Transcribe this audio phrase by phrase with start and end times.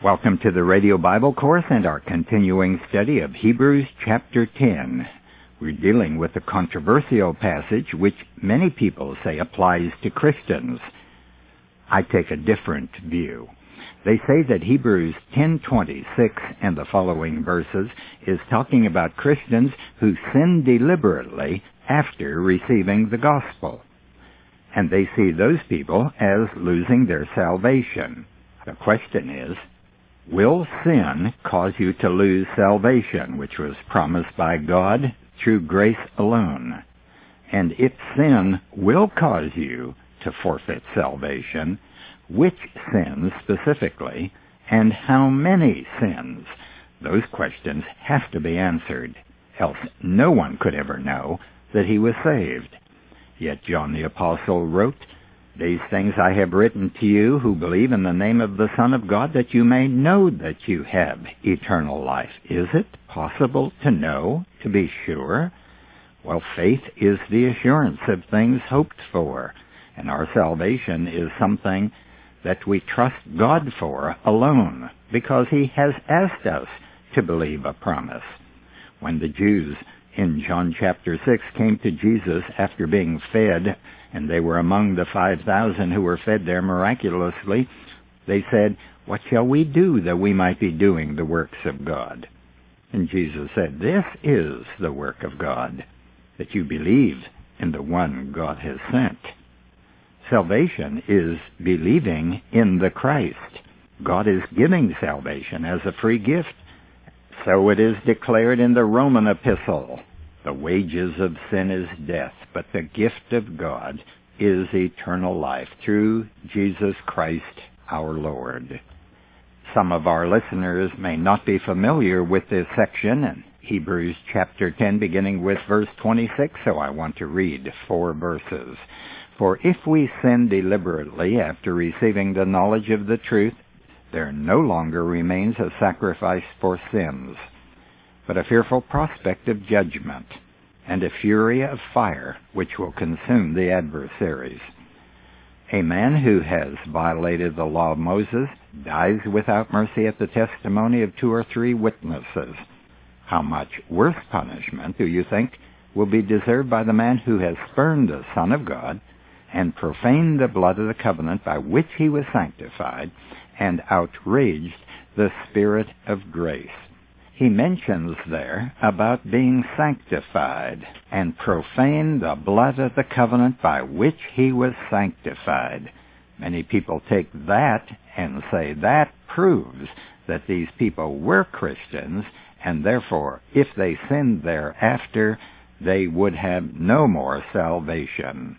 [0.00, 5.08] Welcome to the Radio Bible Course and our continuing study of Hebrews chapter 10.
[5.60, 10.78] We're dealing with a controversial passage which many people say applies to Christians.
[11.90, 13.48] I take a different view.
[14.04, 16.04] They say that Hebrews 10:26
[16.62, 17.90] and the following verses
[18.24, 23.82] is talking about Christians who sin deliberately after receiving the gospel.
[24.76, 28.26] And they see those people as losing their salvation.
[28.64, 29.56] The question is,
[30.30, 36.84] Will sin cause you to lose salvation, which was promised by God through grace alone?
[37.50, 41.78] And if sin will cause you to forfeit salvation,
[42.28, 42.58] which
[42.92, 44.34] sins specifically,
[44.70, 46.46] and how many sins?
[47.00, 49.16] Those questions have to be answered,
[49.58, 51.40] else no one could ever know
[51.72, 52.76] that he was saved.
[53.38, 55.06] Yet John the Apostle wrote,
[55.58, 58.94] these things I have written to you who believe in the name of the Son
[58.94, 62.30] of God, that you may know that you have eternal life.
[62.48, 65.52] Is it possible to know, to be sure?
[66.24, 69.54] Well, faith is the assurance of things hoped for,
[69.96, 71.90] and our salvation is something
[72.44, 76.68] that we trust God for alone, because He has asked us
[77.14, 78.22] to believe a promise.
[79.00, 79.76] When the Jews
[80.16, 83.76] in John chapter 6 came to Jesus after being fed
[84.12, 87.68] and they were among the 5,000 who were fed there miraculously,
[88.26, 92.28] they said, What shall we do that we might be doing the works of God?
[92.92, 95.84] And Jesus said, This is the work of God,
[96.38, 97.18] that you believe
[97.58, 99.18] in the one God has sent.
[100.30, 103.36] Salvation is believing in the Christ.
[104.02, 106.52] God is giving salvation as a free gift.
[107.44, 110.00] So it is declared in the Roman epistle.
[110.44, 114.02] The wages of sin is death, but the gift of God
[114.38, 117.42] is eternal life through Jesus Christ
[117.90, 118.80] our Lord.
[119.74, 124.98] Some of our listeners may not be familiar with this section in Hebrews chapter 10
[124.98, 128.76] beginning with verse 26, so I want to read four verses.
[129.36, 133.54] For if we sin deliberately after receiving the knowledge of the truth,
[134.12, 137.36] there no longer remains a sacrifice for sins
[138.28, 140.26] but a fearful prospect of judgment,
[140.86, 144.60] and a fury of fire which will consume the adversaries.
[145.72, 148.48] A man who has violated the law of Moses
[148.84, 152.54] dies without mercy at the testimony of two or three witnesses.
[153.26, 155.52] How much worse punishment do you think
[155.94, 159.00] will be deserved by the man who has spurned the Son of God
[159.52, 163.10] and profaned the blood of the covenant by which he was sanctified
[163.58, 164.84] and outraged
[165.16, 166.68] the Spirit of grace?
[167.38, 174.18] he mentions there about being sanctified and profane the blood of the covenant by which
[174.34, 175.88] he was sanctified.
[176.36, 177.86] Many people take that
[178.16, 179.88] and say that proves
[180.26, 182.24] that these people were Christians
[182.64, 185.38] and therefore if they sinned thereafter
[185.80, 188.56] they would have no more salvation.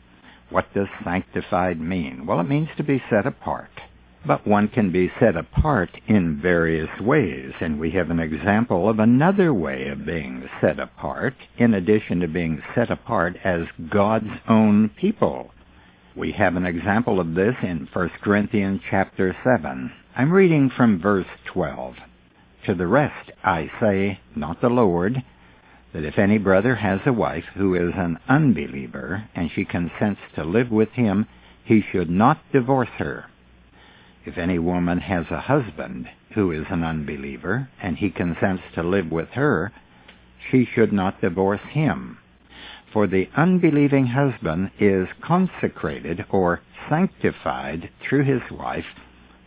[0.49, 2.25] What does sanctified mean?
[2.25, 3.71] Well, it means to be set apart.
[4.25, 9.00] But one can be set apart in various ways, and we have an example of
[9.00, 14.90] another way of being set apart, in addition to being set apart as God's own
[14.90, 15.52] people.
[16.16, 19.91] We have an example of this in 1 Corinthians chapter 7.
[20.18, 21.96] I'm reading from verse 12.
[22.66, 25.24] To the rest I say, not the Lord,
[25.94, 30.44] that if any brother has a wife who is an unbeliever, and she consents to
[30.44, 31.25] live with him,
[31.63, 33.28] he should not divorce her.
[34.25, 39.12] If any woman has a husband who is an unbeliever, and he consents to live
[39.12, 39.72] with her,
[40.50, 42.18] she should not divorce him.
[42.91, 48.85] For the unbelieving husband is consecrated or sanctified through his wife,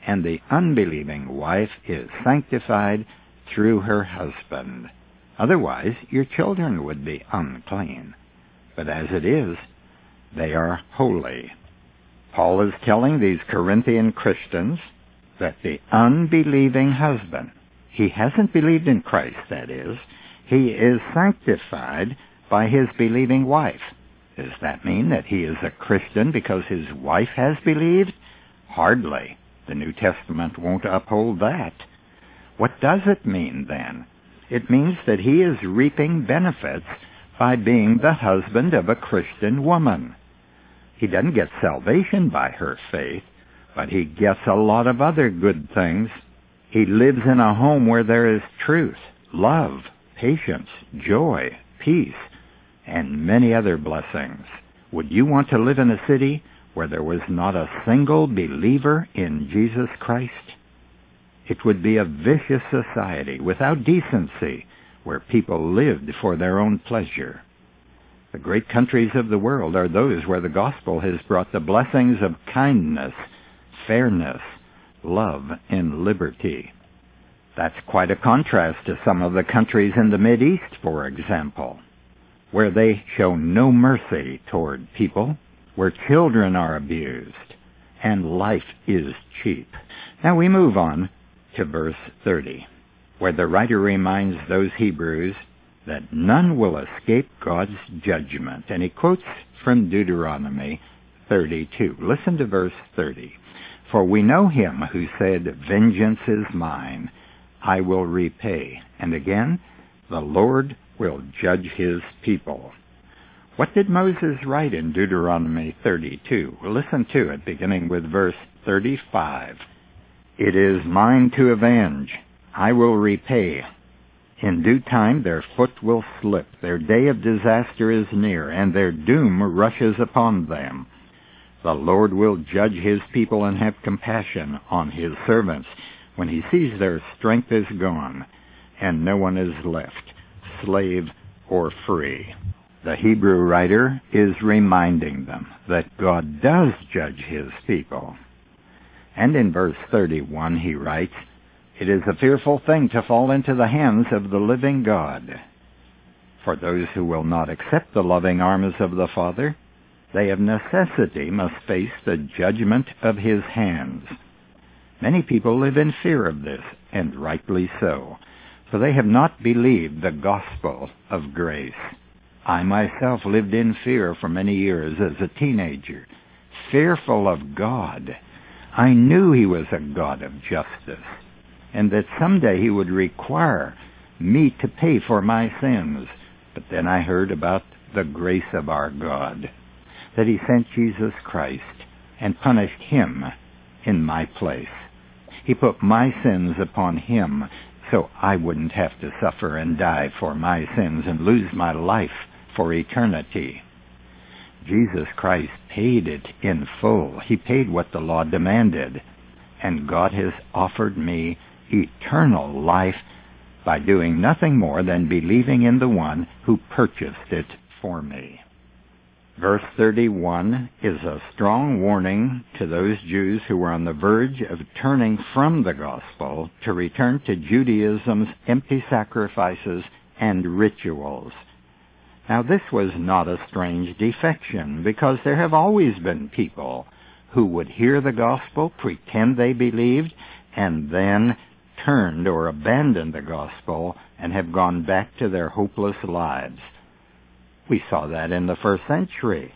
[0.07, 3.05] and the unbelieving wife is sanctified
[3.47, 4.91] through her husband.
[5.39, 8.15] Otherwise, your children would be unclean.
[8.77, 9.57] But as it is,
[10.35, 11.53] they are holy.
[12.33, 14.79] Paul is telling these Corinthian Christians
[15.39, 17.51] that the unbelieving husband,
[17.91, 19.99] he hasn't believed in Christ, that is,
[20.47, 22.17] he is sanctified
[22.51, 23.81] by his believing wife.
[24.37, 28.13] Does that mean that he is a Christian because his wife has believed?
[28.69, 29.37] Hardly.
[29.69, 31.75] The New Testament won't uphold that.
[32.57, 34.07] What does it mean then?
[34.51, 36.87] It means that he is reaping benefits
[37.39, 40.15] by being the husband of a Christian woman.
[41.03, 43.25] He doesn't get salvation by her faith,
[43.75, 46.09] but he gets a lot of other good things.
[46.71, 48.99] He lives in a home where there is truth,
[49.33, 49.81] love,
[50.15, 52.15] patience, joy, peace,
[52.87, 54.47] and many other blessings.
[54.93, 56.45] Would you want to live in a city
[56.75, 60.55] where there was not a single believer in Jesus Christ?
[61.49, 64.67] It would be a vicious society without decency
[65.03, 67.43] where people lived for their own pleasure.
[68.33, 72.23] The great countries of the world are those where the gospel has brought the blessings
[72.23, 73.13] of kindness,
[73.87, 74.41] fairness,
[75.03, 76.73] love, and liberty.
[77.59, 81.81] That's quite a contrast to some of the countries in the East, for example,
[82.53, 85.37] where they show no mercy toward people,
[85.77, 87.37] where children are abused,
[88.03, 89.13] and life is
[89.43, 89.69] cheap.
[90.25, 91.11] Now we move on
[91.57, 92.67] to verse 30,
[93.19, 95.37] where the writer reminds those Hebrews
[95.87, 98.67] that none will escape God's judgment.
[98.69, 99.23] And he quotes
[99.65, 100.81] from Deuteronomy
[101.29, 101.97] 32.
[102.01, 103.33] Listen to verse 30.
[103.91, 107.11] For we know him who said, Vengeance is mine,
[107.63, 108.81] I will repay.
[108.99, 109.61] And again,
[110.11, 112.73] the Lord will judge his people.
[113.57, 116.57] What did Moses write in Deuteronomy 32?
[116.63, 118.35] Well, listen to it, beginning with verse
[118.65, 119.57] 35.
[120.39, 122.11] It is mine to avenge.
[122.55, 123.63] I will repay.
[124.43, 126.49] In due time their foot will slip.
[126.61, 130.87] Their day of disaster is near, and their doom rushes upon them.
[131.63, 135.69] The Lord will judge his people and have compassion on his servants
[136.17, 138.27] when he sees their strength is gone
[138.81, 140.13] and no one is left,
[140.65, 141.09] slave
[141.49, 142.35] or free.
[142.85, 148.17] The Hebrew writer is reminding them that God does judge his people.
[149.15, 151.15] And in verse 31 he writes,
[151.79, 155.41] It is a fearful thing to fall into the hands of the living God.
[156.45, 159.57] For those who will not accept the loving arms of the Father,
[160.13, 164.07] they of necessity must face the judgment of his hands.
[165.01, 168.19] Many people live in fear of this, and rightly so,
[168.71, 171.73] for they have not believed the gospel of grace.
[172.45, 176.07] I myself lived in fear for many years as a teenager,
[176.71, 178.17] fearful of God.
[178.77, 181.05] I knew he was a God of justice,
[181.73, 183.77] and that someday he would require
[184.19, 186.09] me to pay for my sins.
[186.55, 187.63] But then I heard about
[187.95, 189.51] the grace of our God
[190.17, 191.63] that he sent Jesus Christ
[192.21, 193.25] and punished him
[193.85, 194.69] in my place.
[195.45, 197.45] He put my sins upon him
[197.91, 202.29] so I wouldn't have to suffer and die for my sins and lose my life
[202.55, 203.63] for eternity.
[204.67, 207.21] Jesus Christ paid it in full.
[207.21, 209.03] He paid what the law demanded.
[209.63, 211.39] And God has offered me
[211.73, 212.97] eternal life
[213.65, 217.47] by doing nothing more than believing in the one who purchased it
[217.81, 218.41] for me.
[219.39, 224.61] Verse 31 is a strong warning to those Jews who were on the verge of
[224.81, 229.85] turning from the gospel to return to Judaism's empty sacrifices
[230.21, 231.33] and rituals.
[232.29, 236.87] Now this was not a strange defection because there have always been people
[237.31, 240.15] who would hear the gospel, pretend they believed,
[240.55, 241.37] and then
[241.85, 246.61] turned or abandoned the gospel and have gone back to their hopeless lives.
[247.69, 249.55] We saw that in the first century,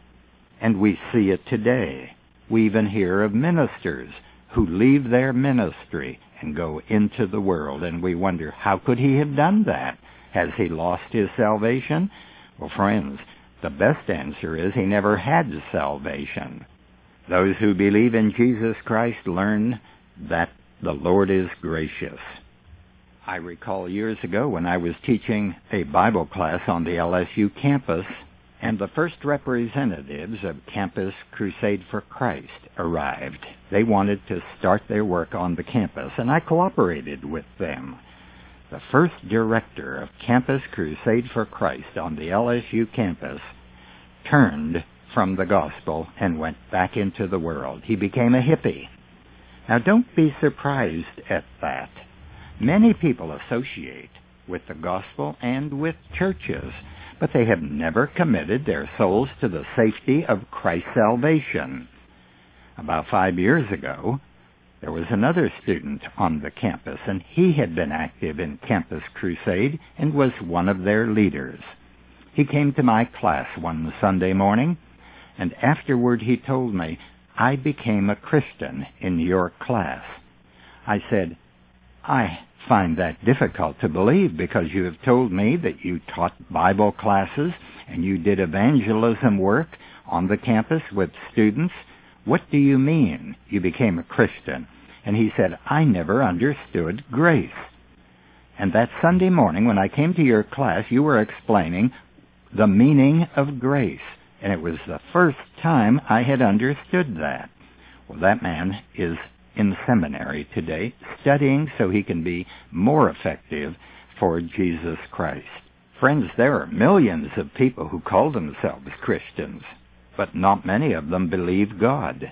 [0.61, 2.17] and we see it today.
[2.49, 4.11] We even hear of ministers
[4.53, 9.17] who leave their ministry and go into the world, and we wonder, how could he
[9.17, 9.99] have done that?
[10.33, 12.11] Has he lost his salvation?
[12.59, 13.21] Well, friends,
[13.63, 16.67] the best answer is he never had salvation.
[17.29, 19.81] Those who believe in Jesus Christ learn
[20.29, 20.51] that
[20.83, 22.21] the Lord is gracious.
[23.27, 28.05] I recall years ago when I was teaching a Bible class on the LSU campus,
[28.61, 33.45] and the first representatives of Campus Crusade for Christ arrived.
[33.71, 37.99] They wanted to start their work on the campus, and I cooperated with them.
[38.71, 43.41] The first director of Campus Crusade for Christ on the LSU campus
[44.29, 47.83] turned from the gospel and went back into the world.
[47.85, 48.89] He became a hippie.
[49.69, 51.91] Now don't be surprised at that.
[52.61, 54.11] Many people associate
[54.49, 56.73] with the gospel and with churches,
[57.19, 61.89] but they have never committed their souls to the safety of Christ's salvation.
[62.79, 64.21] About five years ago,
[64.81, 69.81] there was another student on the campus, and he had been active in Campus Crusade
[69.99, 71.61] and was one of their leaders.
[72.35, 74.77] He came to my class one Sunday morning,
[75.39, 76.99] and afterward he told me,
[77.39, 80.05] I became a Christian in your class.
[80.87, 81.37] I said,
[82.03, 82.39] I
[82.69, 87.53] find that difficult to believe because you have told me that you taught Bible classes
[87.89, 89.69] and you did evangelism work
[90.07, 91.75] on the campus with students.
[92.25, 94.67] What do you mean you became a Christian?
[95.05, 97.51] And he said, I never understood grace.
[98.59, 101.93] And that Sunday morning when I came to your class, you were explaining
[102.57, 104.01] the meaning of grace.
[104.47, 107.51] And it was the first time I had understood that.
[108.07, 109.17] Well, that man is
[109.57, 113.75] in seminary today studying so he can be more effective
[114.21, 115.49] for Jesus Christ.
[115.99, 119.65] Friends, there are millions of people who call themselves Christians,
[120.17, 122.31] but not many of them believe God.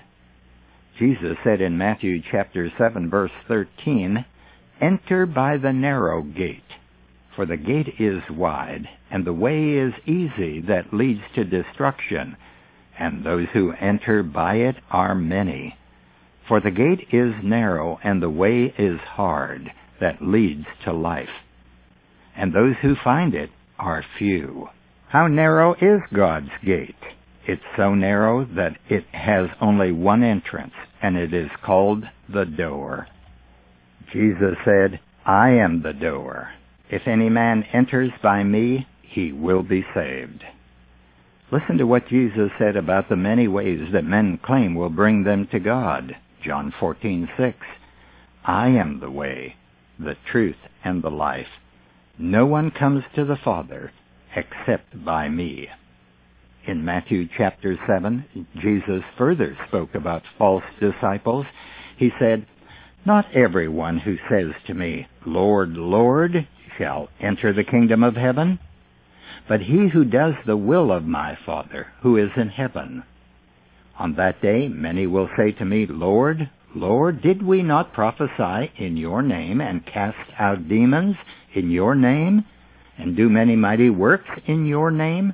[0.97, 4.23] Jesus said in Matthew chapter 7 verse 13,
[4.79, 6.79] Enter by the narrow gate,
[7.35, 12.37] for the gate is wide, and the way is easy that leads to destruction,
[12.97, 15.77] and those who enter by it are many.
[16.47, 21.29] For the gate is narrow, and the way is hard that leads to life,
[22.35, 23.49] and those who find it
[23.79, 24.69] are few.
[25.09, 26.95] How narrow is God's gate?
[27.47, 33.07] It's so narrow that it has only one entrance, and it is called the door.
[34.11, 36.49] Jesus said, I am the door.
[36.89, 40.43] If any man enters by me, he will be saved.
[41.51, 45.47] Listen to what Jesus said about the many ways that men claim will bring them
[45.47, 46.15] to God.
[46.41, 47.55] John 14:6.
[48.43, 49.55] I am the way,
[49.97, 51.59] the truth, and the life.
[52.17, 53.91] No one comes to the Father
[54.35, 55.69] except by me.
[56.65, 61.45] In Matthew chapter 7, Jesus further spoke about false disciples.
[61.95, 62.45] He said,
[63.05, 68.59] Not everyone who says to me, Lord, Lord, shall enter the kingdom of heaven,
[69.47, 73.03] but he who does the will of my Father who is in heaven.
[73.97, 78.97] On that day many will say to me, Lord, Lord, did we not prophesy in
[78.97, 81.15] your name and cast out demons
[81.53, 82.43] in your name
[82.97, 85.33] and do many mighty works in your name?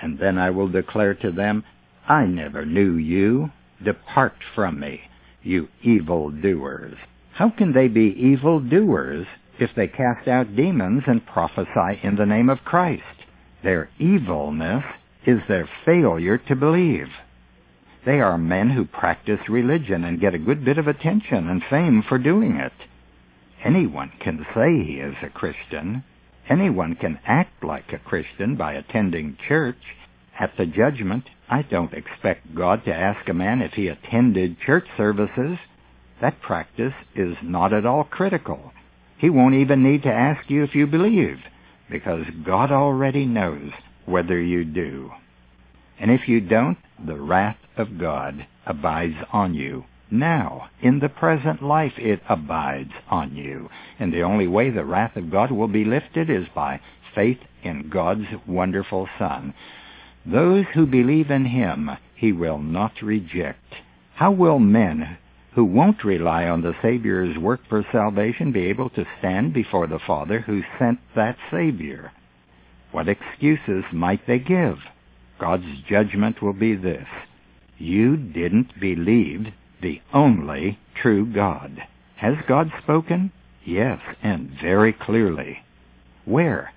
[0.00, 1.64] And then I will declare to them,
[2.06, 3.50] I never knew you.
[3.82, 5.00] Depart from me,
[5.42, 6.96] you evil doers.
[7.32, 9.26] How can they be evil doers
[9.58, 13.02] if they cast out demons and prophesy in the name of Christ?
[13.62, 14.84] Their evilness
[15.26, 17.08] is their failure to believe.
[18.04, 22.02] They are men who practice religion and get a good bit of attention and fame
[22.02, 22.72] for doing it.
[23.64, 26.04] Anyone can say he is a Christian.
[26.48, 29.96] Anyone can act like a Christian by attending church.
[30.38, 34.86] At the judgment, I don't expect God to ask a man if he attended church
[34.96, 35.58] services.
[36.20, 38.72] That practice is not at all critical.
[39.24, 41.38] He won't even need to ask you if you believe,
[41.90, 43.70] because God already knows
[44.04, 45.12] whether you do.
[45.98, 49.86] And if you don't, the wrath of God abides on you.
[50.10, 53.70] Now, in the present life, it abides on you.
[53.98, 56.82] And the only way the wrath of God will be lifted is by
[57.14, 59.54] faith in God's wonderful Son.
[60.26, 63.76] Those who believe in Him, He will not reject.
[64.16, 65.16] How will men
[65.54, 70.00] who won't rely on the Savior's work for salvation be able to stand before the
[70.04, 72.12] Father who sent that Savior?
[72.90, 74.78] What excuses might they give?
[75.38, 77.06] God's judgment will be this.
[77.78, 79.46] You didn't believe
[79.80, 81.82] the only true God.
[82.16, 83.32] Has God spoken?
[83.64, 85.58] Yes, and very clearly.
[86.24, 86.72] Where?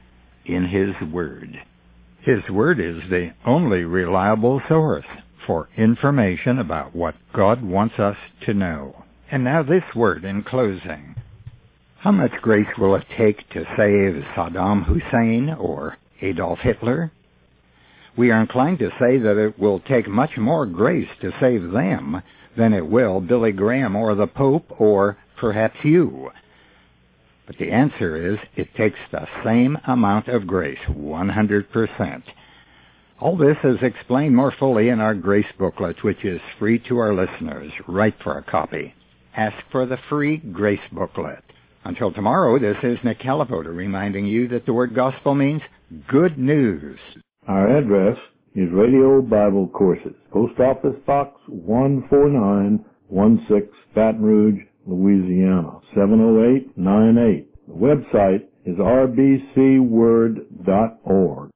[0.45, 1.61] In His Word.
[2.21, 5.05] His Word is the only reliable source
[5.47, 9.03] for information about what God wants us to know.
[9.31, 11.15] And now this word in closing.
[11.99, 17.11] How much grace will it take to save Saddam Hussein or Adolf Hitler?
[18.17, 22.21] we are inclined to say that it will take much more grace to save them
[22.57, 26.31] than it will Billy Graham or the Pope or perhaps you.
[27.45, 32.23] But the answer is it takes the same amount of grace, 100%.
[33.19, 37.15] All this is explained more fully in our grace booklet, which is free to our
[37.15, 37.71] listeners.
[37.87, 38.93] Write for a copy.
[39.35, 41.43] Ask for the free grace booklet.
[41.83, 45.63] Until tomorrow, this is Nick Calivoda reminding you that the word gospel means
[46.07, 46.99] good news.
[47.47, 48.19] Our address
[48.53, 57.67] is Radio Bible Courses, Post Office Box 14916, Baton Rouge, Louisiana, 70898.
[57.67, 61.49] The website is rbcword.org.